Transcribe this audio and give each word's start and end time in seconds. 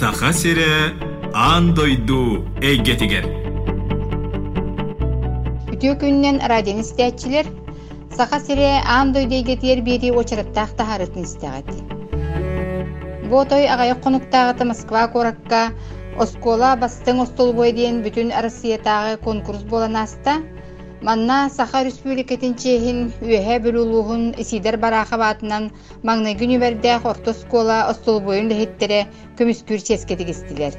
саха 0.00 0.32
сире 0.32 0.92
аан 1.32 1.70
дойду 1.76 2.44
эйгетигер 2.60 3.24
Үтүө 5.72 5.94
күннен 6.02 6.40
радион 6.52 6.82
истәчилер 6.82 7.48
саха 8.16 8.40
сире 8.44 8.66
аан 8.82 9.14
дойдейгетиер 9.16 9.80
бири 9.86 10.10
очараттаах 10.22 10.74
тахарытын 10.76 11.24
истәгәт. 11.24 11.70
Бу 13.30 13.44
той 13.48 13.64
агай 13.72 13.94
конуктагы 13.94 14.66
Москва 14.68 15.06
коракка 15.08 15.72
Оскола 16.20 16.74
бастың 16.76 17.22
остолбой 17.24 17.72
диен 17.72 18.02
бүтүн 18.04 18.34
Россиятагы 18.36 19.16
конкурс 19.24 19.64
боланаста 19.64 20.42
Манна 21.06 21.38
Саха 21.56 21.80
Республикатын 21.86 22.54
чехин 22.62 22.98
үөһэ 23.22 23.56
бүлүүлуһун 23.64 24.22
исидер 24.42 24.74
барааха 24.84 25.16
баатынан 25.22 25.68
маңнайгын 26.08 26.54
үбэрдээх 26.56 27.06
орто 27.10 27.30
скола 27.42 27.76
остолбойун 27.92 28.50
лэһиттерэ 28.50 28.98
көмүскүр 29.38 29.84
ческетигистилер. 29.88 30.74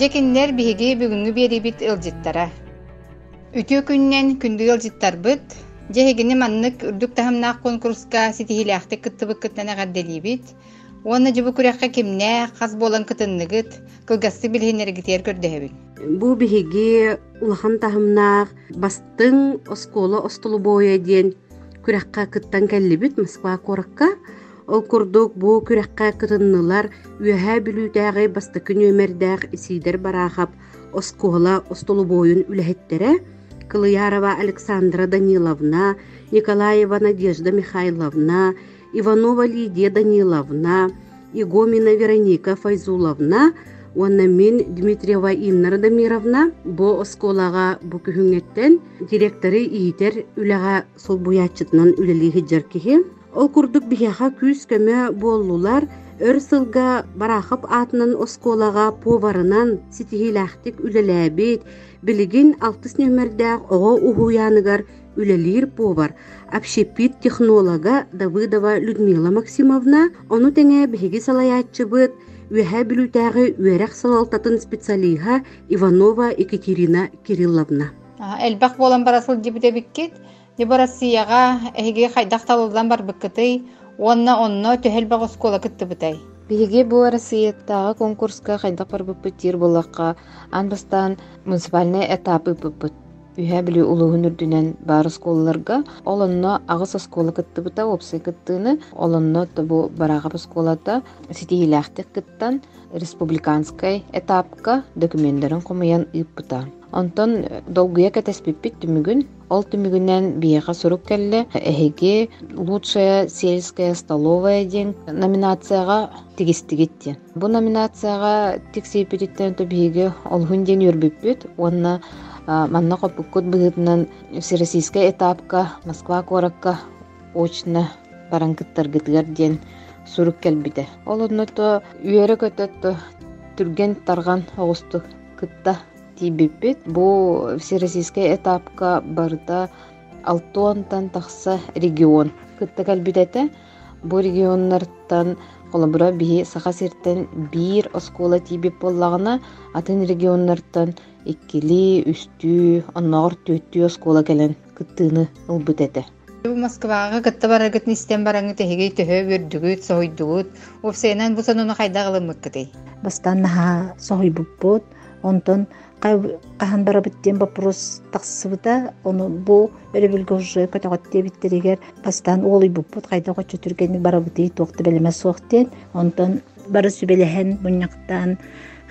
Жекиннер 0.00 0.54
биһиги 0.56 0.88
бүгүнгү 1.02 1.34
биэрибит 1.38 1.84
ылжыттара. 1.92 2.46
Үтүө 3.60 3.82
күннен 3.90 4.38
күндү 4.40 4.70
ылжыттарбыт, 4.72 5.44
жехигини 5.92 6.40
маннык 6.40 6.80
үрдүк 6.88 7.12
тахамнаах 7.20 7.60
конкурска 7.60 8.30
ситихилээхтик 8.32 9.04
кыттыбык 9.04 9.44
кыттана 9.44 9.76
гадделибит, 9.76 10.56
Уонна 11.00 11.30
жыбы 11.32 11.54
күрәккә 11.56 11.88
кимнә 11.96 12.50
хас 12.58 12.74
болан 12.76 13.06
кытынныгыт, 13.08 13.76
кылгасты 14.04 14.50
билһиннергитер 14.52 15.22
көрдөһөбүн. 15.24 15.72
Бу 16.20 16.34
биһиги 16.36 17.16
улахан 17.40 17.78
тахымнаах 17.80 18.50
бастың 18.76 19.62
оскола 19.72 20.20
остолу 20.28 20.58
боя 20.60 20.98
диен 20.98 21.32
күрәккә 21.86 22.26
кыттан 22.34 22.68
кәллибит 22.68 23.16
Москва 23.16 23.56
коракка. 23.56 24.10
Ол 24.68 24.82
курдук 24.82 25.38
бу 25.40 25.56
күрәккә 25.64 26.12
кытыннылар 26.20 26.90
үһә 27.16 27.56
билүтәгы 27.64 28.28
басты 28.34 28.60
күнөмердәк 28.60 29.48
исидер 29.56 29.96
барахап 29.96 30.52
оскола 30.92 31.62
остолу 31.70 32.04
боюн 32.04 32.44
үләһеттере. 32.44 33.22
Кылыярова 33.70 34.34
Александра 34.34 35.06
Даниловна, 35.06 35.96
Николаева 36.32 36.98
Надежда 36.98 37.52
Михайловна, 37.52 38.54
Иванова 38.92 39.46
Лидия 39.46 39.90
Даниловна, 39.90 40.90
Игомина 41.32 41.94
Вероника 41.94 42.56
Файзуловна, 42.56 43.52
мен 43.94 44.74
Дмитриева 44.74 45.32
Инна 45.32 45.70
Радамировна 45.70 46.52
бо 46.64 47.00
осколага 47.00 47.78
бу 47.82 47.98
күһүңеттен 47.98 48.78
директоры 49.10 49.62
иитер 49.64 50.24
үлага 50.36 50.84
сол 50.96 51.18
буячытынан 51.18 51.94
үлелиһи 51.98 52.46
жаркиһи. 52.46 53.04
Ол 53.34 53.48
курдук 53.48 53.84
бихяха 53.88 54.30
күс 54.30 54.66
көмө 54.66 55.12
боллулар 55.12 55.86
өр 56.20 56.40
сылга 56.40 57.04
барахып 57.16 57.66
атынан 57.66 58.14
осколага 58.14 58.92
поварынан 59.02 59.78
ситихилахтик 59.90 60.80
үлеләбит, 60.80 61.62
билигин 62.02 62.56
алтыс 62.60 62.98
нөмердәк 62.98 63.70
ого 63.70 63.94
ухуяныгар 63.96 64.84
үлелир 65.16 65.66
повар. 65.66 66.14
Общепит 66.52 67.20
технолога 67.20 68.06
Давыдова 68.12 68.78
Людмила 68.78 69.30
Максимовна, 69.30 70.10
ону 70.28 70.50
теңе 70.50 70.86
биһиги 70.86 71.20
салаяччыбыт, 71.20 72.12
үһә 72.50 72.84
билүтәгы 72.84 73.44
үәрәк 73.58 73.92
салалтатын 73.94 74.58
специалиха 74.60 75.42
Иванова 75.68 76.30
Екатерина 76.30 77.08
Кирилловна. 77.24 77.92
Элбах 78.42 78.76
болан 78.76 79.04
барасыл 79.04 79.36
дибите 79.36 79.70
биккет, 79.72 80.12
дебо 80.58 80.76
Россияга 80.76 81.60
эһиги 81.76 82.08
хайдах 82.12 82.44
талылдан 82.46 82.88
бар 82.88 83.02
биккетей, 83.02 83.62
онна 83.98 84.36
онно 84.44 84.76
төһел 84.76 85.06
баг 85.06 85.22
оскола 85.22 85.58
кыттыбытай. 85.58 86.18
Биһиги 86.48 86.82
бу 86.82 87.08
Россияттагы 87.10 87.94
конкурска 87.98 88.58
хайдах 88.58 88.88
бар 88.88 89.04
биппетир 89.04 89.56
булакка, 89.56 90.16
анбастан 90.50 91.16
муниципальный 91.44 92.04
этапы 92.14 92.56
биппет 92.60 92.92
үһэ 93.36 93.62
били 93.66 93.82
улуһун 93.92 94.26
үрдүнэн 94.28 94.66
баар 94.88 95.08
сколаларга 95.10 95.84
олонно 96.04 96.60
агыс 96.66 96.94
оскола 96.98 97.32
кыттыбыта 97.32 97.86
опсый 97.86 98.20
кыттыыны 98.26 98.80
олонно 98.94 99.46
бу 99.70 99.90
бараҕап 99.98 100.34
осколата 100.34 101.02
ситиилээхтик 101.30 102.08
кыттан 102.14 102.62
республиканскай 102.92 104.04
этапка 104.12 104.82
документлерин 104.96 105.60
хомуян 105.60 106.06
ыыппыта 106.14 106.66
онтон 106.92 107.44
долгуя 107.68 108.10
кэтеспиппит 108.10 108.80
түмүгүн 108.82 109.22
ол 109.54 109.62
түмүгүнен 109.72 110.40
биэха 110.42 110.74
сурук 110.74 111.04
келле 111.10 111.46
эһиги 111.54 112.30
лучшая 112.54 113.28
сельская 113.28 113.94
столовая 113.94 114.64
диэн 114.64 114.94
номинацияга 115.06 116.10
тигистигитти. 116.36 117.16
Бу 117.34 117.48
номинацияга 117.48 118.60
тиксииппититтен 118.74 119.54
биһиги 119.58 120.10
олхун 120.24 120.64
диэн 120.64 120.82
үрбүппүт 120.90 121.46
уонна 121.56 122.00
манна 122.74 122.96
копуккут 122.96 123.44
быһытынан 123.52 124.00
всероссийская 124.40 125.10
этапка 125.10 125.60
Москва 125.84 126.22
коракка 126.22 126.72
очно 127.34 127.82
баранкыттаргытыгар 128.30 129.24
диэн 129.24 129.54
сурук 130.06 130.36
келбите. 130.40 130.86
Ол 131.06 131.22
онното 131.26 131.82
үөрө 132.02 132.36
көтөттө 132.42 132.96
түрген 133.56 133.94
тарган 134.06 134.42
оғусту 134.56 135.02
кытта 135.38 135.76
тибиппит. 136.18 136.78
Бу 136.86 137.56
всероссийская 137.62 138.34
этапка 138.36 139.00
барда 139.00 139.68
алтуантан 140.24 141.08
тахса 141.10 141.58
регион 141.74 142.32
кытта 142.58 142.84
келбитете. 142.84 143.50
Бу 144.02 144.20
регионнардан 144.20 145.36
Колобура 145.72 146.10
биһи 146.12 146.44
саха 146.44 146.72
сиртен 146.72 147.26
биир 147.52 147.90
оскола 147.94 148.38
тибип 148.40 148.80
боллагына 148.80 149.40
атын 149.74 150.06
регионнардан 150.10 150.94
иккили, 151.24 152.02
үстүү, 152.12 152.82
онногор 152.98 153.36
түөттүү 153.46 153.84
оскола 153.86 154.22
келен 154.24 154.56
кыттыыны 154.78 155.28
ылбытете. 155.48 156.06
Бу 156.42 156.54
Москвага 156.56 157.20
кытта 157.22 157.48
барагыт 157.52 157.86
нистен 157.86 158.24
бараңы 158.24 158.56
теһиги 158.56 158.88
төһө 158.98 159.20
бүрдүгүт, 159.28 159.84
сойдугут, 159.84 160.48
опсенан 160.82 161.36
бу 161.36 161.44
сануну 161.44 161.76
хайда 161.76 162.06
гылымык 162.08 162.40
кытай. 162.40 162.70
Бастан 163.04 163.42
наха 163.44 163.94
сойбуппут, 163.98 164.82
онтон 165.22 165.66
кахан 166.00 166.84
барабыттен 166.84 167.38
вопрос 167.38 168.02
тахсыбыта, 168.12 168.94
ону 169.04 169.28
бу 169.28 169.70
өрөбүлгө 169.92 170.34
уже 170.36 170.66
көтөгөт 170.66 171.10
дебиттеригер 171.12 171.78
бастан 172.04 172.44
олуй 172.44 172.68
буппут, 172.68 173.06
кайда 173.06 173.34
кочу 173.34 173.58
түргенник 173.58 174.00
барабыты 174.00 174.48
тоқты 174.48 174.82
белеме 174.82 175.12
соқтен, 175.12 175.68
онтон 175.92 176.40
бары 176.68 176.90
сүбелехен 176.90 177.58
буняктан 177.62 178.38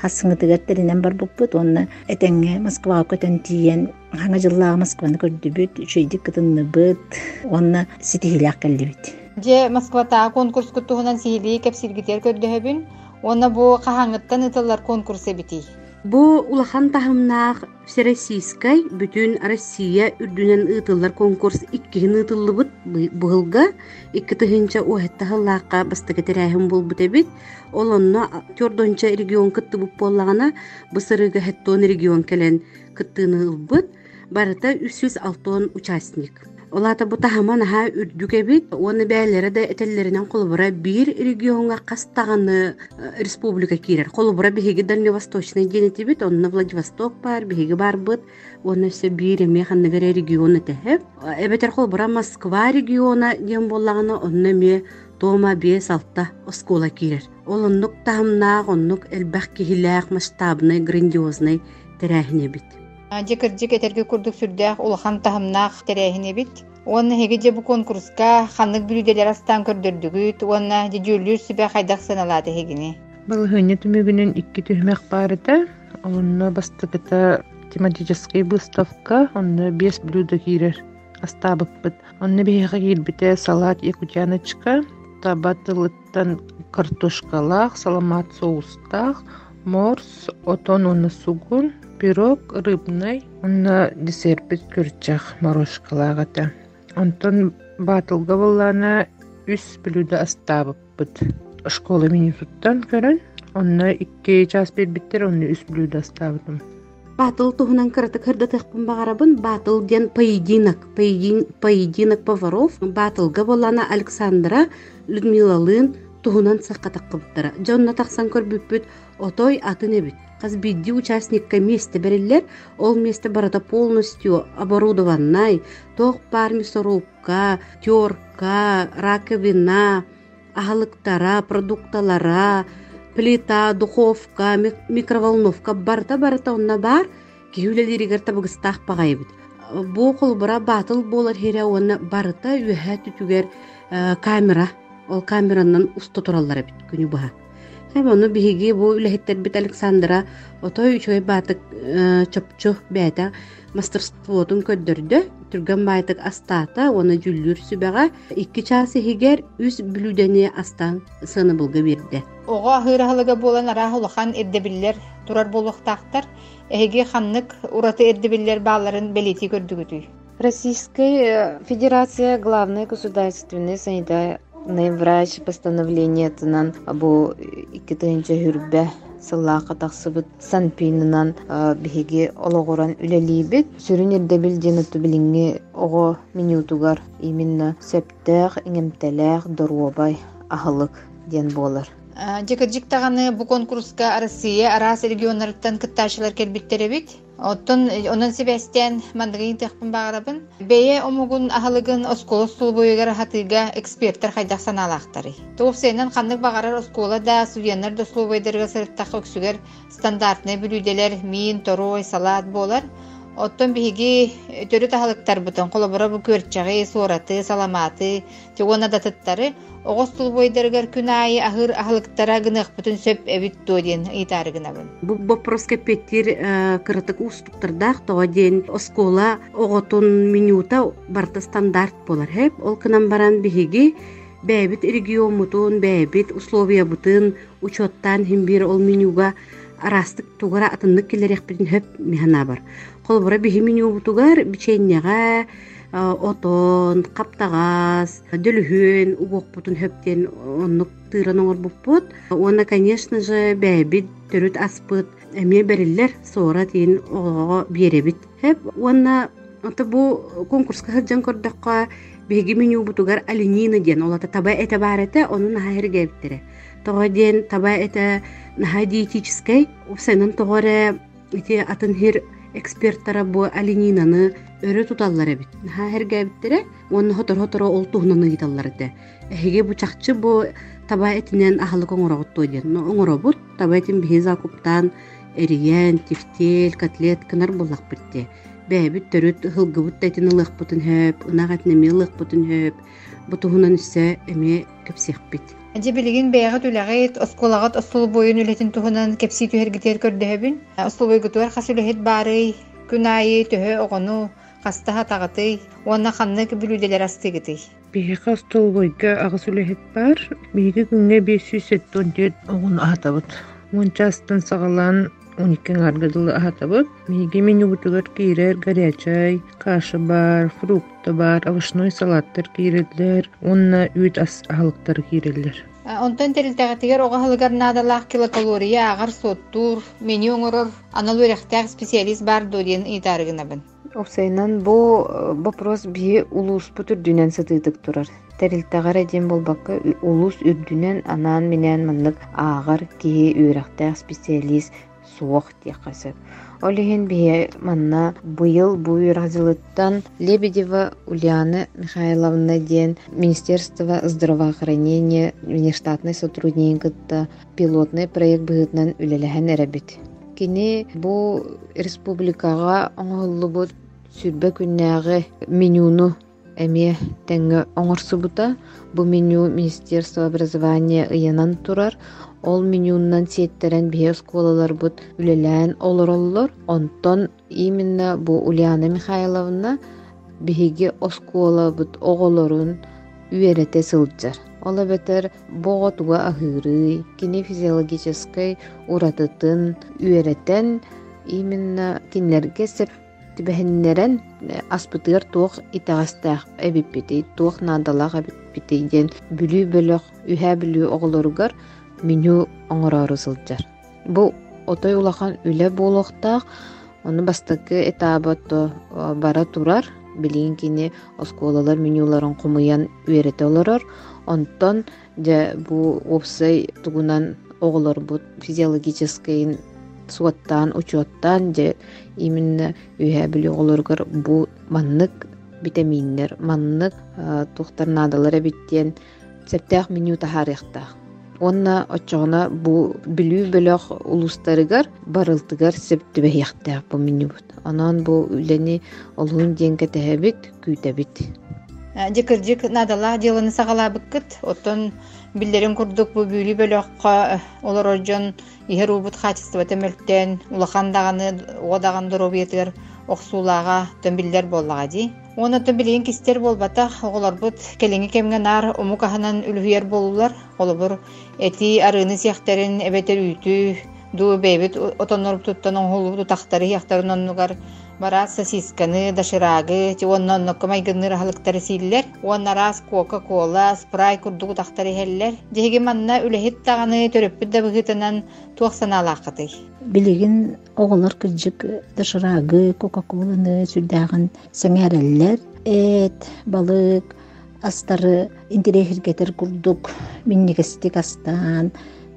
хассыңытыгаттеринен 0.01 1.01
бар 1.01 1.13
буппут, 1.13 1.55
онна 1.55 1.87
этеңге 2.07 2.59
Москвага 2.63 3.15
көтөн 3.15 3.39
тиен, 3.43 3.89
хана 4.13 4.39
жыллага 4.39 4.77
Москваны 4.83 5.19
көрдүбүт, 5.19 5.81
үчөйдик 5.83 6.23
кытынныбыт, 6.23 7.19
онна 7.49 7.85
ситихилак 7.99 8.59
келдибит. 8.59 9.15
Же 9.43 9.69
Москвата 9.69 10.29
конкурс 10.33 10.67
куттуһунан 10.67 11.19
сихили 11.19 11.57
кепсиргитер 11.57 12.21
көрдөһөбүн, 12.23 12.85
онна 13.23 13.49
бу 13.49 13.75
кахаңыттан 13.83 14.47
ытыллар 14.47 14.81
конкурс 14.87 15.27
эбити. 15.27 15.63
Бу 16.03 16.39
улахан 16.47 16.91
тахымнаах 16.95 17.65
Всероссийской 17.85 18.87
бүтүн 18.87 19.35
Россия 19.43 20.05
үрдүнен 20.23 20.61
ытыллар 20.79 21.11
конкурс 21.11 21.65
иккиһин 21.75 22.13
ытыллыбыт 22.21 22.69
быһылга 23.19 23.65
икки 24.13 24.35
тыһынча 24.39 24.79
уэттаһыллаакка 24.79 25.83
бастыгетерээхин 25.83 26.69
булбут 26.71 27.01
эбит 27.01 27.27
олонно 27.73 28.29
тёрдонча 28.57 29.11
регион 29.11 29.51
кыттыбыт 29.51 29.91
боллагана 29.99 30.53
бысырыга 30.93 31.41
хэттоон 31.41 31.83
регион 31.83 32.23
келен 32.23 32.63
кыттыыны 32.95 33.43
ылбыт 33.49 33.91
барыта 34.31 34.71
үс 34.79 35.01
жүз 35.01 35.19
алтон 35.19 35.67
участник 35.75 36.31
Олата 36.71 37.05
бу 37.05 37.17
тахама 37.17 37.55
наха 37.57 37.87
үрдүк 37.89 38.33
эбит, 38.37 38.73
оны 38.73 39.07
бәлері 39.09 39.49
да 39.49 39.61
этеллеринен 39.73 40.27
колубура 40.29 40.69
бир 40.69 41.09
регионга 41.09 41.79
кастаганы 41.83 42.75
республика 43.17 43.77
кирер. 43.77 44.09
Колубура 44.09 44.51
биһиги 44.51 44.83
Дальневосточный 44.83 45.65
денети 45.65 46.03
бит, 46.03 46.21
онна 46.21 46.49
Владивосток 46.49 47.13
бар, 47.23 47.45
биһиги 47.45 47.73
бар 47.73 47.97
быт, 47.97 48.21
оны 48.63 48.91
все 48.91 49.09
бир 49.09 49.41
эме 49.41 49.63
ханныгара 49.63 50.13
регионы 50.13 50.59
тэхеп. 50.59 51.01
Эбетер 51.39 51.71
колубура 51.71 52.07
Москва 52.07 52.71
региона 52.71 53.35
ден 53.35 53.67
боллаганы 53.67 54.13
онна 54.13 54.53
ме 54.53 54.83
тома 55.19 55.55
бес 55.55 55.89
алта 55.89 56.29
оскола 56.45 56.89
кирер. 56.89 57.23
Олоннук 57.47 57.93
тахамнаак, 58.05 58.69
оннук 58.69 59.07
элбах 59.11 59.47
кихилээх 59.47 60.11
масштабный, 60.11 60.79
грандиозный 60.79 61.63
терәһине 61.99 62.47
бит. 62.47 62.63
Жекердик 63.09 63.73
этерге 63.73 64.03
курдук 64.05 64.35
сүрдээх 64.37 64.77
улахан 64.79 65.17
тахымнаах 65.25 65.81
терээхине 65.85 66.33
бит. 66.33 66.53
Уонна 66.85 67.15
хеги 67.17 67.41
же 67.41 67.51
бу 67.51 67.61
конкурска 67.65 68.45
ханнык 68.55 68.85
бүлүделер 68.85 69.31
астан 69.33 69.65
көрдөрдүгүт, 69.65 70.45
уонна 70.45 70.85
же 70.93 71.01
жүүлүр 71.01 71.41
сүбэ 71.41 71.69
хайдах 71.73 72.05
саналааты 72.05 72.53
хегини. 72.53 72.91
Балыхыны 73.25 73.75
түмүгүнүн 73.81 74.35
икки 74.37 74.61
түхмек 74.61 75.01
барыта, 75.09 75.65
онна 76.05 76.51
бастыкыта 76.51 77.41
тематический 77.73 78.43
выставка, 78.43 79.27
онна 79.33 79.71
бес 79.71 79.99
блюда 80.03 80.37
кирер 80.37 80.77
астабыппыт. 81.25 81.97
Онна 82.21 82.45
бейха 82.45 82.77
кирбите 82.77 83.35
салат 83.37 83.81
якутяночка, 83.81 84.83
табатылыттан 85.23 86.39
картошкалах, 86.71 87.75
саламат 87.75 88.29
соустах, 88.39 89.23
морс 89.65 90.29
отон 90.45 90.85
уонна 90.85 91.09
сугун 91.09 91.73
пирог 91.99 92.39
рыбный. 92.53 93.23
Онна 93.43 93.91
десербит 93.95 94.61
көрчах 94.73 95.35
морожкалаагата 95.41 96.51
онтон 96.95 97.53
баатылга 97.77 98.35
буллаана 98.37 99.07
үс 99.47 99.77
блюда 99.83 100.23
астаабыппыт 100.25 101.21
школа 101.67 102.09
менюсуттан 102.09 102.83
көрөн 102.91 103.19
онна 103.53 103.91
икки 103.91 104.45
час 104.51 104.73
бербиттер 104.75 105.27
онна 105.29 105.51
үс 105.53 105.63
блюда 105.67 105.99
астаабытым 106.03 106.59
Батыл 107.19 107.51
туһунан 107.51 107.89
кыраты 107.91 108.19
кырдатыхпын 108.23 108.85
бағарабын 108.87 109.33
батыл 109.43 109.81
ден 109.83 110.07
поединок 110.07 110.85
поедин- 110.95 111.47
поединок 111.59 112.23
поваров. 112.23 112.77
Батылга 112.79 113.43
болана 113.43 113.83
Александра 113.91 114.67
Людмилалын 116.19 116.59
туһунан 116.59 116.59
саккатаккыбыттара 116.63 117.53
жонна 117.65 117.93
тахсан 117.93 118.27
көрбүппүт 118.29 118.83
отой 119.19 119.59
атын 119.63 119.93
эбит 119.99 120.15
каз 120.41 120.55
бидди 120.55 120.91
участникка 120.91 121.59
месте 121.59 121.99
бериллер 121.99 122.43
ол 122.77 122.95
месте 122.95 123.29
барата 123.29 123.59
полностью 123.59 124.45
оборудованный 124.57 125.61
тох 125.97 126.17
бар 126.31 126.53
мясорубка 126.53 127.59
терка 127.83 128.89
раковина 128.97 130.03
ахалыктара 130.55 131.41
продукталара 131.41 132.65
плита 133.15 133.73
духовка 133.73 134.57
ми- 134.57 134.73
микроволновка 134.89 135.73
барта 135.73 136.17
барата 136.17 136.53
онна 136.53 136.77
бар. 136.77 137.07
Киһүлэлиригер 137.55 138.19
табыгыстаах 138.19 138.85
паҕайбыт 138.85 139.27
бу 139.95 140.13
холбура 140.13 140.59
батыл 140.59 141.01
буолар 141.01 141.35
хире 141.35 141.63
уонна 141.63 141.97
барыта 141.97 142.49
үөһэ 142.53 142.95
түтүгер 143.05 143.45
э, 143.89 144.15
камера. 144.21 144.69
Ол 145.09 145.21
камеранан 145.21 145.89
уста 145.95 146.21
тураллар 146.21 146.63
бит 146.63 146.89
күнү 146.91 147.07
баha 147.09 147.29
Hem 147.93 148.07
onu 148.13 148.27
bihigi 148.33 148.69
bu 148.77 148.91
үлэһиттер 148.99 149.37
бит 149.45 149.55
Александра 149.55 150.23
отой 150.61 150.97
үчөй 150.97 151.21
баатык 151.25 151.57
э, 151.73 152.25
чопчу 152.29 152.75
бэта 152.93 153.31
мастерствотун 153.73 154.61
көддөрдө 154.67 155.23
түргөн 155.49 155.87
баатык 155.87 156.21
астаата 156.29 156.91
оны 156.93 157.17
жүллүр 157.23 157.57
сүбэҕэ 157.69 158.03
икки 158.43 158.61
чаасы 158.69 159.01
хигер 159.01 159.41
үс 159.57 159.81
бүлүдени 159.81 160.51
астан 160.53 161.01
сыны 161.25 161.57
булга 161.57 161.81
бирде 161.81 162.21
Ого 162.45 162.77
хыраһылыга 162.85 163.35
буолан 163.35 163.69
араа 163.73 163.97
улахан 163.97 164.35
эрдебиллер 164.37 164.95
турар 165.25 165.49
болуохтаахтар 165.49 166.25
эһиги 166.69 167.03
ханнык 167.11 167.55
ураты 167.71 168.09
эрдебиллер 168.11 168.59
бааларын 168.59 169.13
белити 169.13 169.49
көрдүгүтүй. 169.49 170.05
Российская 170.39 171.59
Федерация 171.67 172.37
главный 172.37 172.85
государственный 172.85 173.77
санитарный 173.77 174.39
врач 174.65 175.39
постановлениетынан 175.45 176.73
бу 176.93 177.33
иккитинче 177.73 178.35
хүрбе 178.43 178.89
сыллаака 179.21 179.75
тахсыбыт 179.75 180.27
санпинынан 180.39 181.33
биһиги 181.83 182.31
ологоран 182.35 182.95
үлелиибит 182.99 183.67
сүрүн 183.85 184.15
эрдебил 184.17 184.57
диэнуту 184.57 184.99
билиңи 184.99 185.61
ого 185.73 186.17
минутугар 186.33 187.01
именно 187.19 187.75
септеэх 187.81 188.59
иңемтелеэх 188.65 189.47
доруобай 189.47 190.17
аһылык 190.49 190.91
диэн 191.27 191.49
буолар 191.49 191.87
Жекержик 192.47 192.85
таганы 192.89 193.31
бу 193.31 193.45
конкурска 193.45 194.19
Россия 194.19 194.75
арас 194.75 195.03
регионнарыттан 195.03 195.77
кыттаашылар 195.79 196.33
келбиттеребит. 196.33 197.09
Оттон 197.41 197.87
э, 197.87 198.11
онон 198.11 198.33
себестен 198.33 199.01
мандыгын 199.15 199.57
тыхпын 199.57 199.91
багарабын. 199.95 200.37
Бeye 200.59 201.01
омугун 201.01 201.47
ахалыгын 201.57 202.05
оскола 202.05 202.47
сулбойгар 202.47 203.13
хатыга 203.15 203.71
эксперттер 203.79 204.31
хайдах 204.31 204.59
саналаактары. 204.59 205.31
Тугуп 205.57 205.75
сенен 205.75 206.11
ханнык 206.11 206.39
багарар 206.41 206.75
оскола 206.81 207.19
да 207.19 207.45
студенттер 207.45 207.95
да 207.95 208.05
сулбойдерге 208.05 208.67
сырыттак 208.67 209.13
өксүгер 209.19 209.55
стандартны 209.89 210.57
бүлүделер 210.59 211.23
мин, 211.23 211.61
торой, 211.61 212.03
салат 212.03 212.45
болар. 212.51 212.83
Оттон 213.39 213.73
биһиги 213.73 214.67
төрү 214.71 214.89
тахалыктар 214.91 215.39
бутон 215.39 215.69
колобора 215.71 216.09
бу 216.11 216.19
көрчәге, 216.19 216.85
суораты, 216.85 217.41
саламаты, 217.43 218.23
тегона 218.57 218.89
да 218.89 218.99
тыттары 218.99 219.53
Оҕос 219.87 220.09
тулбойдергер 220.17 220.85
күн 220.91 221.07
айы 221.07 221.39
ахыр 221.39 221.71
ахылыктара 221.71 222.41
гынах 222.43 222.67
бүтүн 222.75 222.97
сөп 222.99 223.19
эбит 223.35 223.55
туоден 223.65 224.01
ыйтары 224.11 224.51
гынабын. 224.51 224.91
Бу 225.07 225.15
вопрос 225.15 225.63
кепеттир 225.71 226.25
кырытык 226.85 227.21
устуктардах 227.23 228.03
тоҕо 228.07 228.25
диэн 228.27 228.55
оскола 228.67 229.39
оҕотун 229.55 230.05
минута 230.35 230.77
барта 231.07 231.39
стандарт 231.39 231.95
болар 232.07 232.27
хеп 232.27 232.53
ол 232.59 232.75
кынан 232.75 233.07
баран 233.07 233.41
биһиги 233.41 233.95
бэбит 234.43 234.83
регионмутун 234.83 235.79
бэбит 235.79 236.31
условия 236.31 236.83
бутын 236.83 237.35
учеттан 237.61 238.25
химбир 238.25 238.67
ол 238.67 238.79
менюга 238.79 239.33
арастык 239.81 240.25
тугара 240.39 240.67
атыннык 240.67 241.07
килерехпитин 241.07 241.67
хөп 241.67 241.85
механа 241.99 242.45
бар. 242.45 242.61
Холбура 243.03 243.37
биһи 243.37 243.61
меню 243.61 243.91
бутугар 243.91 244.43
биченнега 244.45 245.45
отон 245.91 247.03
каптагас 247.17 248.21
дөлүхүн 248.31 249.17
угуокпутун 249.17 249.75
хөптен 249.75 250.27
оннук 250.63 250.89
тыыран 251.11 251.39
оҥорбуппут 251.39 252.05
уонна 252.29 252.65
конечно 252.65 253.19
же 253.21 253.55
бэбит 253.55 254.05
төрүт 254.31 254.55
аспыт 254.57 255.07
эме 255.33 255.63
бериллер 255.63 256.11
соора 256.23 256.65
тиин 256.65 257.01
оҕоҕо 257.09 257.65
биэребит 257.73 258.17
хэп 258.41 258.59
уонна 258.77 259.29
ата 259.63 259.83
бу 259.83 260.21
конкурска 260.49 260.91
сылдьан 260.91 261.21
көрдөккө 261.25 261.87
биһиги 262.29 262.53
меню 262.53 262.83
бутугар 262.83 263.23
оленина 263.27 263.79
диэн 263.79 264.03
ол 264.03 264.13
ата 264.13 264.27
таба 264.27 264.51
эте 264.51 264.77
бар 264.77 264.99
эте 264.99 265.25
ону 265.25 265.49
наха 265.49 265.71
эргэбиттере 265.79 266.43
тоҕо 266.85 267.09
диэн 267.09 267.47
таба 267.49 267.71
эте 267.73 268.21
наха 268.59 268.85
диетической 268.85 269.67
сенен 269.97 270.31
тоҕоре 270.39 270.77
ити 271.39 271.55
атын 271.73 271.93
хир 271.99 272.15
эксперттара 272.53 273.23
бу 273.23 273.41
оленинаны 273.59 274.33
өрө 274.61 274.83
туталлар 274.89 275.29
эбит. 275.33 275.47
Наха 275.63 275.85
эргэбиттере 275.97 276.65
уонна 276.89 277.13
хотор 277.13 277.37
хоторо 277.37 277.67
ол 277.67 277.85
туһунаны 277.85 278.25
ыйталлар 278.29 278.67
эте. 278.67 278.93
Эһиги 279.31 279.61
бу 279.61 279.73
чахчы 279.73 280.13
бу 280.13 280.43
таба 280.87 281.13
этинен 281.19 281.59
ахалык 281.61 281.91
оҥороготтуу 281.91 282.45
диэн. 282.47 282.63
Но 282.65 282.79
оҥоробут 282.91 283.37
таба 283.57 283.77
этин 283.77 284.01
биһи 284.01 284.19
закуптан 284.19 284.91
эриен 285.37 285.99
тифтел 285.99 286.73
котлет 286.73 287.19
кынар 287.29 287.51
буллахпытте 287.51 288.27
бэбит 288.69 289.09
төрүт 289.11 289.41
хылгыбыт 289.53 290.03
этин 290.03 290.29
ылыахпытын 290.31 290.81
хөп 290.87 291.17
ынаах 291.31 291.51
этинеме 291.55 291.87
ылыахпытын 291.93 292.43
хөп. 292.49 292.75
Бу 293.29 293.37
туһунан 293.37 293.77
кепсиэхпит 294.85 295.41
Эже 295.41 295.58
билигин 295.95 296.31
бэйэҕит 296.31 296.63
үлэҕит, 296.69 297.13
осколагат 297.23 297.73
остул 297.79 298.07
бойун 298.07 298.41
үлэтин 298.43 298.69
туһунан 298.75 299.15
кепси 299.21 299.47
түһэргитер 299.47 299.97
көрдөһөбүн. 300.03 300.55
Остул 300.77 301.07
бойгутугар 301.07 301.49
хас 301.55 301.69
үлэһит 301.71 301.99
баарый, 302.03 302.55
күн 302.89 303.03
айы 303.07 303.47
төһө 303.51 303.73
оҕону, 303.83 304.29
хастаха 304.63 305.03
тагытый, 305.11 305.61
уонна 305.85 306.11
ханнык 306.11 306.51
бүлүделер 306.59 307.01
астыгытый. 307.07 307.59
биһиха 307.93 308.35
столбойга 308.37 309.11
агыс 309.25 309.47
үлэһит 309.49 309.81
бар 309.95 310.17
биһиги 310.53 310.83
күнгэ 310.89 311.17
биэс 311.27 311.47
сеттон 311.69 312.11
диэт 312.15 312.35
оҕун 312.53 312.75
аһатабыт 312.85 313.29
мунчаастан 313.73 314.39
саҕалаан 314.49 314.97
униккен 315.43 315.79
аргадылы 315.89 316.31
аһатабыт 316.39 316.87
биһиги 317.07 317.39
менюбутугар 317.47 318.05
киирэр 318.17 318.55
горячай 318.65 319.41
каша 319.63 319.97
бар 320.11 320.51
фрукта 320.59 321.13
бар 321.21 321.41
овощной 321.49 321.89
салаттар 321.99 322.45
киирэллэр 322.55 323.23
уонна 323.41 323.81
үүт 323.99 324.15
ас 324.25 324.33
аһалыктар 324.51 324.97
киирэллэр 325.09 325.57
А, 325.91 326.05
Онтон 326.05 326.29
терилтэгатигер 326.35 326.99
оҕаһылыгар 327.07 327.51
наадалаах 327.61 328.05
килокалория 328.11 328.81
агар 328.93 329.11
соттуур, 329.21 329.77
меню 330.07 330.29
оҥорор, 330.35 330.67
аналууряхтаах 330.99 331.67
специалист 331.75 332.21
бар 332.29 332.41
додиен 332.53 332.83
ыйтары 332.93 333.23
гынабын. 333.29 333.59
Оксайнан 334.01 334.51
бу 334.65 334.75
э, 335.01 335.33
вопрос 335.45 335.81
бии 335.95 336.17
улуспут 336.39 336.87
үрдүнен 336.93 337.29
сытыытык 337.37 337.75
турар. 337.83 338.07
Терилтагар 338.39 338.97
эден 339.03 339.25
болбакка 339.31 339.73
улус 340.09 340.35
үрдүнен 340.49 340.97
анаан 341.13 341.49
менен 341.51 341.81
маннык 341.87 342.17
аагар 342.47 342.81
киһи 343.01 343.25
үөрэхтээх 343.41 343.97
специалист 344.03 344.71
суох 345.17 345.45
диэхасып. 345.63 346.15
Олиһин 346.61 347.07
бие 347.07 347.49
манна 347.61 348.13
быйыл 348.23 348.75
бу 348.75 348.91
үөрэхзылыттан 348.99 350.03
Лебедева 350.19 350.91
Ульяна 351.07 351.67
Михайловна 351.73 352.59
диэн 352.59 352.97
Министерство 353.11 354.01
здравоохранения 354.03 355.33
внештатный 355.41 356.13
сотрудникытта 356.13 357.29
пилотный 357.55 358.09
проект 358.09 358.43
быһытынан 358.43 358.89
үлэлэһэн 358.99 359.47
эребит. 359.55 359.89
Кини 360.35 360.85
бу 360.93 361.13
республикага 361.75 362.91
оҥоһуллубут 362.99 363.69
сүрбэ 364.17 364.49
күннээҕи 364.57 365.19
менюну 365.47 366.15
эмиэ 366.63 366.93
тэҥҥэ 367.27 367.59
оҥорсубута 367.79 368.47
бу 368.95 369.01
меню 369.11 369.41
Министерство 369.59 370.21
образования 370.31 371.03
ыйанан 371.15 371.51
турар. 371.63 371.93
Ол 372.49 372.61
менюнан 372.71 373.25
сиэттерэн 373.33 373.85
биһэ 373.93 374.09
оскуолаларбут 374.15 374.95
үлэлээн 375.19 375.71
олороллор. 375.87 376.49
Онтон 376.75 377.19
именно 377.67 378.07
бу 378.25 378.33
Ульяна 378.49 378.87
Михайловна 378.97 379.71
биһиги 380.45 380.87
оскуолабут 381.07 381.91
оҕолорун 382.11 382.71
үөрэтэ 383.31 383.81
сылдьар. 383.89 384.35
Ола 384.67 384.83
бетер 384.85 385.31
бого 385.63 385.89
туга 385.91 386.17
ахырый, 386.29 387.03
кини 387.17 387.43
физиологической 387.43 388.57
уратытын 388.87 389.61
үйрәтен 389.99 390.81
именно 391.37 392.01
кинлерге 392.11 392.67
сеп 392.67 392.89
тибэһиннэрэн 393.39 394.13
аспытыар 394.75 395.23
туох 395.33 395.53
итаҕастаах 395.77 396.41
эбиппити 396.67 397.23
туох 397.37 397.55
наадалаах 397.67 398.13
эбиппити 398.19 398.75
диэн 398.91 399.07
бүлүү 399.37 399.63
бөлөх 399.73 400.03
үһэ 400.31 400.51
бүлүү 400.61 400.85
оҕолоругар 400.95 401.51
меню 402.07 402.35
оҥороору 402.73 403.15
сылдьар. 403.23 403.61
Бу 404.13 404.33
отой 404.67 404.93
улахан 404.99 405.31
үлэ 405.49 405.67
буолуохтаах 405.77 406.43
ону 407.07 407.23
бастакы 407.23 407.77
этаабатто 407.91 408.59
бара 409.23 409.45
турар 409.45 409.85
билиин 410.19 410.55
кини 410.59 410.91
оскуолалар 411.17 411.77
менюларын 411.77 412.35
кумуян 412.35 412.89
үөрете 413.07 413.45
олорор. 413.45 413.81
Онтон 414.27 414.83
же 415.17 415.55
бу 415.67 416.01
опсай 416.15 416.67
тугунан 416.83 417.37
оҕолорбут 417.61 418.21
физиологическийин 418.45 419.57
суоттаан 420.17 420.73
учуоттаан 420.79 421.53
же 421.55 421.75
именно 422.17 422.73
үһэ 422.99 423.23
бүлүү 423.33 423.51
оҕолоругар 423.53 424.05
бу 424.25 424.47
маннык 424.69 425.27
витаминнер 425.65 426.35
маннык 426.39 426.93
тухтар 427.55 427.87
наадалар 427.87 428.33
эбиттиэн 428.41 428.93
септээх 429.51 429.89
меню 429.89 430.15
тахаарыахтаах 430.17 430.99
Онна 431.39 431.85
очоғына 431.87 432.49
бу 432.51 432.73
бүлүү 433.07 433.45
бөлөх 433.53 433.85
улустарыгар 434.03 434.89
барылтыгар 435.07 435.71
септибэхиэхтээх 435.71 436.81
бу 436.91 436.99
менюбут. 436.99 437.55
Онон 437.63 438.03
бу 438.03 438.25
үлени 438.27 438.81
олуун 439.15 439.55
диэн 439.55 439.77
кэтэһэбит 439.79 440.51
күүтэбит. 440.65 441.23
Дикирдик 442.11 442.63
надала 442.69 443.17
диланы 443.17 443.51
сагалаабыккыт, 443.51 444.39
оттон 444.41 444.91
биллерин 445.33 445.75
курдук 445.79 446.11
бу 446.13 446.25
бүүлі 446.27 446.57
бөлөкка 446.59 447.39
олорожон 447.63 448.33
ихер 448.69 448.91
убут 448.91 449.15
хачыстыба 449.17 449.65
темелтен, 449.65 450.39
улахан 450.51 450.91
даганы 450.93 451.33
оодаган 451.59 452.09
доробиетигер 452.09 452.71
оксуулаага 453.07 453.89
төмбиллер 454.03 454.45
боллага 454.45 454.87
ди. 454.87 455.09
Оны 455.35 455.59
төмбилиин 455.59 456.03
кистер 456.05 456.39
болбатах 456.39 457.03
оголорбут 457.03 457.57
келеңи 457.81 458.09
кемген 458.13 458.45
ар 458.47 458.73
умукаханан 458.77 459.41
үлүхүйер 459.41 459.85
болулар, 459.89 460.35
олобур 460.57 460.99
эти 461.39 461.79
арыны 461.79 462.17
сиахтерин 462.17 462.79
эбетер 462.85 463.17
үйтүү 463.23 463.63
дуу 464.13 464.37
бэйбит 464.37 464.77
отонноруп 464.77 465.43
туттан 465.45 465.77
оңхолу 465.81 466.15
тутахтары 466.21 466.69
яхтарын 466.69 467.11
оннугар 467.99 468.11
бара 468.11 468.27
сосисканы 468.27 469.11
доширагы 469.11 469.95
ти 469.97 470.05
онноннокко 470.05 470.67
майгынныр 470.67 471.15
халыктары 471.17 471.59
сииллер 471.59 472.05
уоннарас 472.23 472.81
кока 472.89 473.19
кола 473.19 473.75
спрай 473.75 474.17
курдугу 474.17 474.55
тахтары 474.55 474.93
хеллер 474.93 475.33
жеги 475.51 475.79
манна 475.79 476.21
үлэхит 476.23 476.63
таганы 476.63 477.09
төрөппүт 477.09 477.49
да 477.49 477.61
быгытынан 477.61 478.23
туохсанаалааккатый 478.57 479.51
билигин 479.81 480.57
оҕолор 480.75 481.13
кырдьык 481.15 481.65
дошыраагы 481.97 482.73
кока 482.73 483.01
коланы 483.01 483.65
сүрдээгин 483.65 484.29
сэҥээрэллэр 484.51 485.39
эт 485.65 486.19
балык 486.45 487.15
астары 487.61 488.29
интерехиргетер 488.49 489.33
курдук 489.33 489.91
миннигестик 490.25 490.95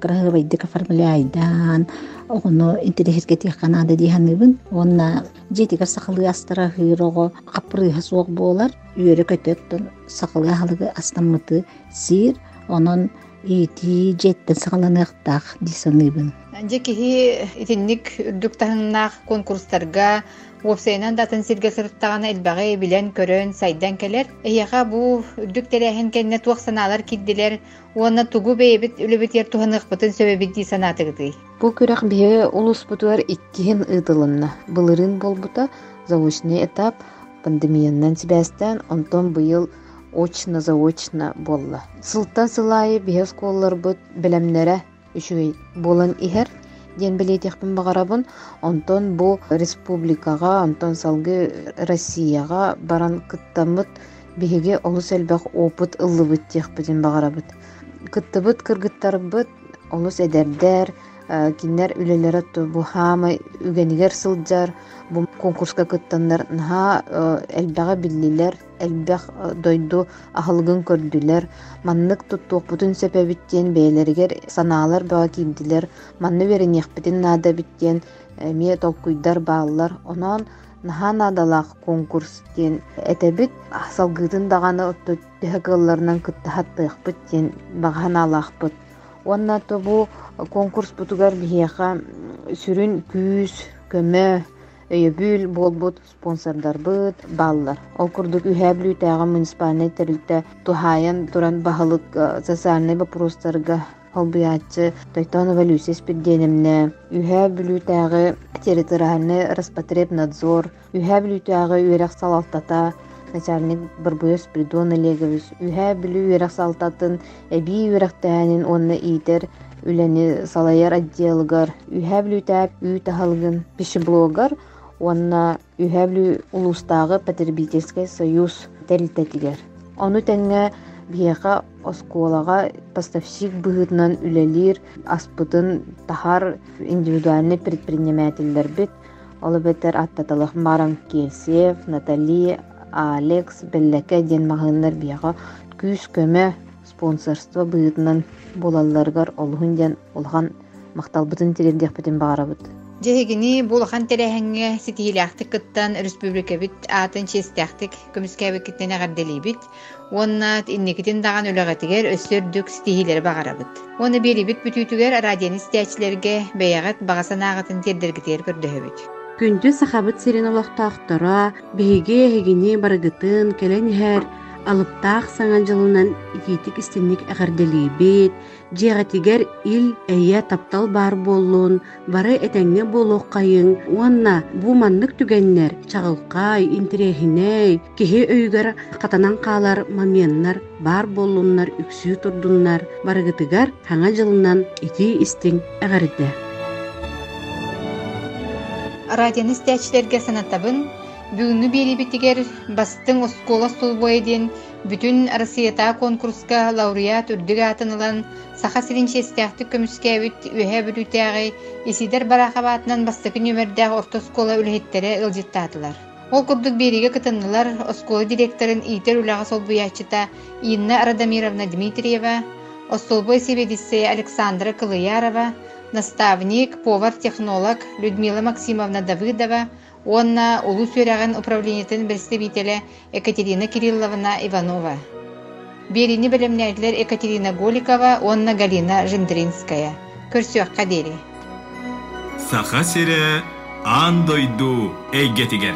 астаан 0.03 0.19
кыраһыбайдык 0.19 0.63
оформляйдаан 0.63 1.87
оҕоно 2.29 2.77
интерехиргетик 2.83 3.57
канаада 3.57 3.95
диһаныбын 3.95 4.59
онна 4.71 5.23
жетигер 5.51 5.87
сахалыы 5.87 6.27
астара 6.27 6.69
хыырого 6.75 7.31
каппырыыха 7.53 8.01
суох 8.01 8.27
буолар 8.27 8.71
үөрэ 8.97 9.23
көтөктөн 9.31 9.81
сахалыы 10.07 10.53
халыгы 10.59 10.87
астаммыты 10.99 11.65
сиир 11.91 12.35
онон 12.67 13.09
ити 13.45 14.15
жеттен 14.21 14.55
сахаланыахтаах 14.55 15.57
дисаныыбын 15.61 16.33
Анже 16.53 16.79
киһи 16.79 17.49
итинник 17.63 18.03
үрдүк 18.19 18.53
таһыннаах 18.61 19.13
конкурстарга 19.25 20.23
Уопсайынан 20.63 21.17
датын 21.19 21.41
сирге 21.43 21.73
сырыттағаны 21.75 22.29
элбәғи 22.31 22.77
билен 22.79 23.09
көрөн 23.15 23.49
сайдан 23.51 23.97
келер. 23.99 24.29
Эйяға 24.47 24.85
бу 24.87 25.01
үрдүк 25.43 25.65
теләһен 25.73 26.11
кенне 26.15 26.39
туақ 26.45 26.61
саналар 26.63 27.03
киддилер. 27.09 27.57
Уонна 27.95 28.23
тугу 28.23 28.55
бейбит 28.55 29.01
үлебит 29.03 29.35
ер 29.35 29.49
туһанык 29.51 29.89
бытын 29.89 30.15
сөбебит 30.15 30.53
ди 30.55 30.63
санатыгды. 30.63 31.33
Бу 31.59 31.73
күрәк 31.75 32.05
бие 32.07 32.47
улус 32.47 32.85
бутуар 32.87 33.19
иккиһин 33.27 33.83
ыдылынна. 33.83 34.53
Былырын 34.69 35.19
болбута 35.19 35.67
заочный 36.07 36.63
этап 36.63 36.95
пандемиянан 37.43 38.15
сибәстән 38.15 38.85
онтон 38.87 39.33
быйыл 39.35 39.67
очно-заочно 40.15 41.33
болла. 41.35 41.83
Сылтан 42.01 42.47
сылайы 42.47 42.99
бие 42.99 43.25
сколлар 43.25 43.75
бут 43.75 43.99
белемнәре 44.15 44.79
үшүгей 45.13 45.55
болан 45.75 46.15
иһер 46.19 46.47
диэн 46.99 47.17
билиэтиэхпин 47.17 47.75
баҕарабын 47.77 48.21
онтон 48.61 49.03
бу 49.19 49.39
республикага 49.49 50.63
онтон 50.65 50.93
салгы 50.95 51.37
россияга 51.89 52.75
баран 52.89 53.15
кыттаммыт 53.29 53.89
биһиги 54.39 54.73
олус 54.87 55.11
элбэх 55.11 55.43
опыт 55.65 55.91
ыллыбыт 56.05 56.43
диэхпитин 56.53 57.01
баҕарабыт 57.01 57.47
кыттыбыт 58.13 58.61
кыргыттарбыт 58.67 59.49
олус 59.95 60.19
эдердер 60.19 60.87
киннер 61.27 61.93
үлелер 61.97 62.35
отту 62.41 62.65
бу 62.67 62.81
хаама 62.81 63.33
үгенигер 63.61 64.11
сылдьар 64.11 64.73
бу 65.09 65.25
конкурска 65.41 65.85
кыттаннар. 65.85 66.45
Наһа 66.49 67.03
элбэҕэ 67.59 67.95
биллилер 67.95 68.57
элбэх 68.79 69.29
дойду 69.63 70.07
ахылгын 70.33 70.83
көрдүлер 70.83 71.47
маннык 71.83 72.23
туттуоппутун 72.29 72.93
сөпөбиттиэн 72.93 73.73
бэйэлэригер 73.73 74.31
санаалар 74.47 75.03
бөҕө 75.03 75.27
киирдилер 75.35 75.87
манны 76.19 76.45
верениэхпитин 76.45 77.21
наада 77.21 77.53
биттиэн 77.53 78.01
эмиэ 78.37 78.77
толкуйдар 78.77 79.39
бааллар. 79.39 79.91
Онон 80.05 80.45
наһа 80.83 81.13
наадалаах 81.13 81.75
конкурс 81.85 82.43
диэн 82.55 82.81
этебит 82.97 83.51
салгыытын 83.95 84.49
даҕаны 84.49 84.83
отту 84.91 85.17
төһө 85.41 85.59
кыалларынан 85.65 86.19
кыттахаттыахпыт 86.19 87.15
диэн 87.31 87.53
баганаалаахпыт 89.25 89.71
уонна 89.71 89.79
бу 89.83 90.07
конкурс 90.49 90.91
бутугар 90.97 91.33
биһиэхэ 91.35 91.89
сүрүн 92.61 93.03
күүс 93.11 93.53
көмө 93.91 94.43
өйөбүүл 94.91 95.47
буолбут 95.47 95.97
спонсордарбыт 96.11 97.17
баллар. 97.39 97.77
Ол 97.97 98.09
курдук 98.09 98.45
үһээблүүтээҕэ 98.45 99.25
муниципальный 99.25 99.89
терилтэ 99.89 100.43
тухайан 100.65 101.27
туран 101.31 101.61
баһылык 101.65 102.05
социальный 102.47 102.95
вопростарга 102.95 103.77
холбуячы 104.13 104.93
тойтонова 105.13 105.63
люсис 105.63 105.99
пирденемне 106.01 106.91
үһэ 107.17 107.41
бүлүүтээҕи 107.55 108.35
территориальный 108.65 109.41
роспотребнадзор 109.57 110.63
үһэ 110.97 111.17
бүлүүтээҕи 111.23 111.77
үөрэх 111.87 112.13
салалтата. 112.21 112.93
Начальник 113.33 113.79
Барбуев 114.03 114.41
Спиридон 114.41 114.93
Олегович 114.93 115.43
үһэ 115.59 115.87
бүлүү 116.01 116.23
үөрэх 116.31 116.51
салтатын 116.51 117.19
эбии 117.49 117.89
үөрехтээнин 117.91 118.63
онна 118.65 118.95
иитер 118.95 119.49
үлэни 119.83 120.45
салайар 120.47 120.93
отделгар. 120.99 121.73
Үһэ 121.91 122.19
бүлүүтээп 122.23 122.71
үү 122.87 122.99
таһалгын 123.07 123.65
пищеблогар 123.77 124.55
уонна 124.99 125.59
үһэблүү 125.77 126.29
улустаагы 126.55 127.19
потребительский 127.19 128.07
союз 128.07 128.53
терилтетигер 128.87 129.57
ону 129.97 130.21
тэҥҥэ 130.21 130.71
биэха 131.11 131.63
оскуолага 131.83 132.71
поставщик 132.95 133.51
быһытынан 133.65 134.17
үлэлиир 134.23 134.79
аспытын 135.05 135.83
тахар 136.07 136.57
индивидуальный 136.79 137.57
предпринимательлербит 137.57 138.91
олобетер 139.41 139.97
аттаталых 139.97 140.55
марам 140.55 140.97
Кельсеев, 141.11 141.85
Натали, 141.87 142.59
Алекс, 142.93 143.63
Беллеке 143.71 144.21
диэн 144.21 144.47
маһыыннар 144.51 144.93
биэха 145.03 145.33
күүс 145.79 146.07
көмө 146.15 146.45
спонсорство 146.91 147.65
быһытынан 147.65 148.23
булалларгар 148.61 149.33
олуһун 149.37 149.75
диэн 149.79 149.97
улахан 150.15 150.53
макталбытын 150.95 151.53
тирердиэхпитин 151.57 152.19
баҕарабыт 152.21 152.61
Жehigini 153.03 153.65
булахан 153.67 154.05
терәһәңгә 154.07 154.67
ситииләхтик 154.79 155.49
кыттан 155.55 155.97
республика 156.05 156.55
бит 156.61 156.85
атын 156.99 157.25
честәхтик 157.31 157.97
көмүскәбе 158.15 158.61
киттене 158.67 158.99
гәрделибит. 159.01 159.65
Онна 160.23 160.51
инникитин 160.75 161.19
даган 161.25 161.49
үләгәтигер 161.51 162.07
өссөрдүк 162.13 162.71
ситииләр 162.75 163.19
багарабыт. 163.25 163.81
Оны 163.99 164.21
берибит 164.23 164.63
бүтүтүгәр 164.63 165.17
радион 165.25 165.57
истәчләргә 165.59 166.37
бәягат 166.63 167.03
багасанагатын 167.09 167.83
тердергетер 167.83 168.47
көрдөһөбүт. 168.47 169.03
Күндү 169.39 169.71
сахабыт 169.73 170.21
сирен 170.21 170.45
олохтаахтара, 170.51 171.53
биһиге 171.77 172.19
хигини 172.33 172.77
барыгытын 172.83 173.47
хэр 173.57 174.23
алыптаах 174.71 175.25
саҥа 175.35 175.59
жылынан 175.67 176.09
итиитик 176.37 176.77
истинник 176.81 177.21
эҕэрдэлиибит 177.31 178.31
дьиэҕэтигэр 178.77 179.41
ил 179.75 179.85
эйэ 180.15 180.39
таптал 180.49 180.85
баар 180.95 181.15
буоллуун 181.25 181.81
бары 182.13 182.33
этэҥҥэ 182.45 182.83
буолуоххайыҥ 182.93 183.69
уонна 183.95 184.35
бу 184.61 184.69
маннык 184.81 185.11
түгэннэр 185.19 185.71
чаҕылхаай 185.91 186.63
интирэһинэй 186.77 187.71
киһи 187.97 188.19
өйүгэр 188.33 188.67
хатанан 189.01 189.35
хаалар 189.45 189.79
мамианнар 189.97 190.57
баар 190.85 191.05
буоллуннар 191.15 191.69
үксүү 191.81 192.15
турдуннар 192.23 192.81
барыгытыгар 193.05 193.67
хаҥа 193.87 194.09
жылынан 194.17 194.59
ити 194.87 195.07
истиң 195.25 195.55
эҕэрдэ 195.85 196.42
Радион 199.13 199.51
истәчләргә 199.53 200.17
санатабын 200.25 200.77
бүгүнү 201.37 201.67
биэрибитигер 201.73 202.39
бастың 202.77 203.19
оскола 203.27 203.67
столбой 203.69 204.21
диэн 204.25 204.47
бүтүн 204.89 205.19
Россията 205.41 205.91
конкурска 205.99 206.61
лауреат 206.77 207.29
үрдүг 207.35 207.59
атынылан 207.67 208.23
саха 208.61 208.81
сиринче 208.87 209.21
истәхтик 209.21 209.69
көмүскәбит 209.75 210.47
үһә 210.49 210.79
бүлүтәгы 210.87 211.43
исидер 211.93 212.25
барахабатынан 212.31 213.05
бастыкы 213.09 213.43
нөмердәг 213.45 213.93
орто 213.99 214.21
скола 214.29 214.57
үлһеттере 214.63 215.13
ылжыттатылар. 215.27 215.93
Ол 216.31 216.45
курдук 216.49 216.73
бериге 216.81 217.13
кытыннылар 217.13 217.69
оскола 217.93 218.25
директорын 218.25 218.81
Итер 218.95 219.21
үләгә 219.21 219.45
солбуячыта 219.51 220.25
Инна 220.63 221.05
Радомировна 221.05 221.67
Дмитриева, 221.67 222.41
Остолбой 222.89 223.39
Севедисе 223.39 224.07
Александра 224.07 224.73
Кылыярова, 224.73 225.53
наставник, 225.93 226.83
повар-технолог 226.83 227.77
Людмила 227.99 228.41
Максимовна 228.41 229.01
Давыдова, 229.01 229.69
онна 230.05 230.61
улус 230.65 230.97
өрәгән 230.97 231.37
управлениятын 231.39 232.07
представителе 232.07 232.81
Екатерина 233.13 233.67
Кирилловна 233.67 234.35
Иванова. 234.43 234.97
Берини 235.89 236.29
белемнәрләр 236.33 236.99
Екатерина 237.05 237.53
Голикова, 237.53 238.19
онна 238.21 238.53
Галина 238.53 239.07
Жендринская. 239.07 239.93
Көрсөк 240.33 240.75
кадери. 240.75 241.13
Саха 242.49 242.83
сире 242.83 243.43
ан 243.85 244.25
дойду 244.25 244.91
эйгетигер. 245.13 245.75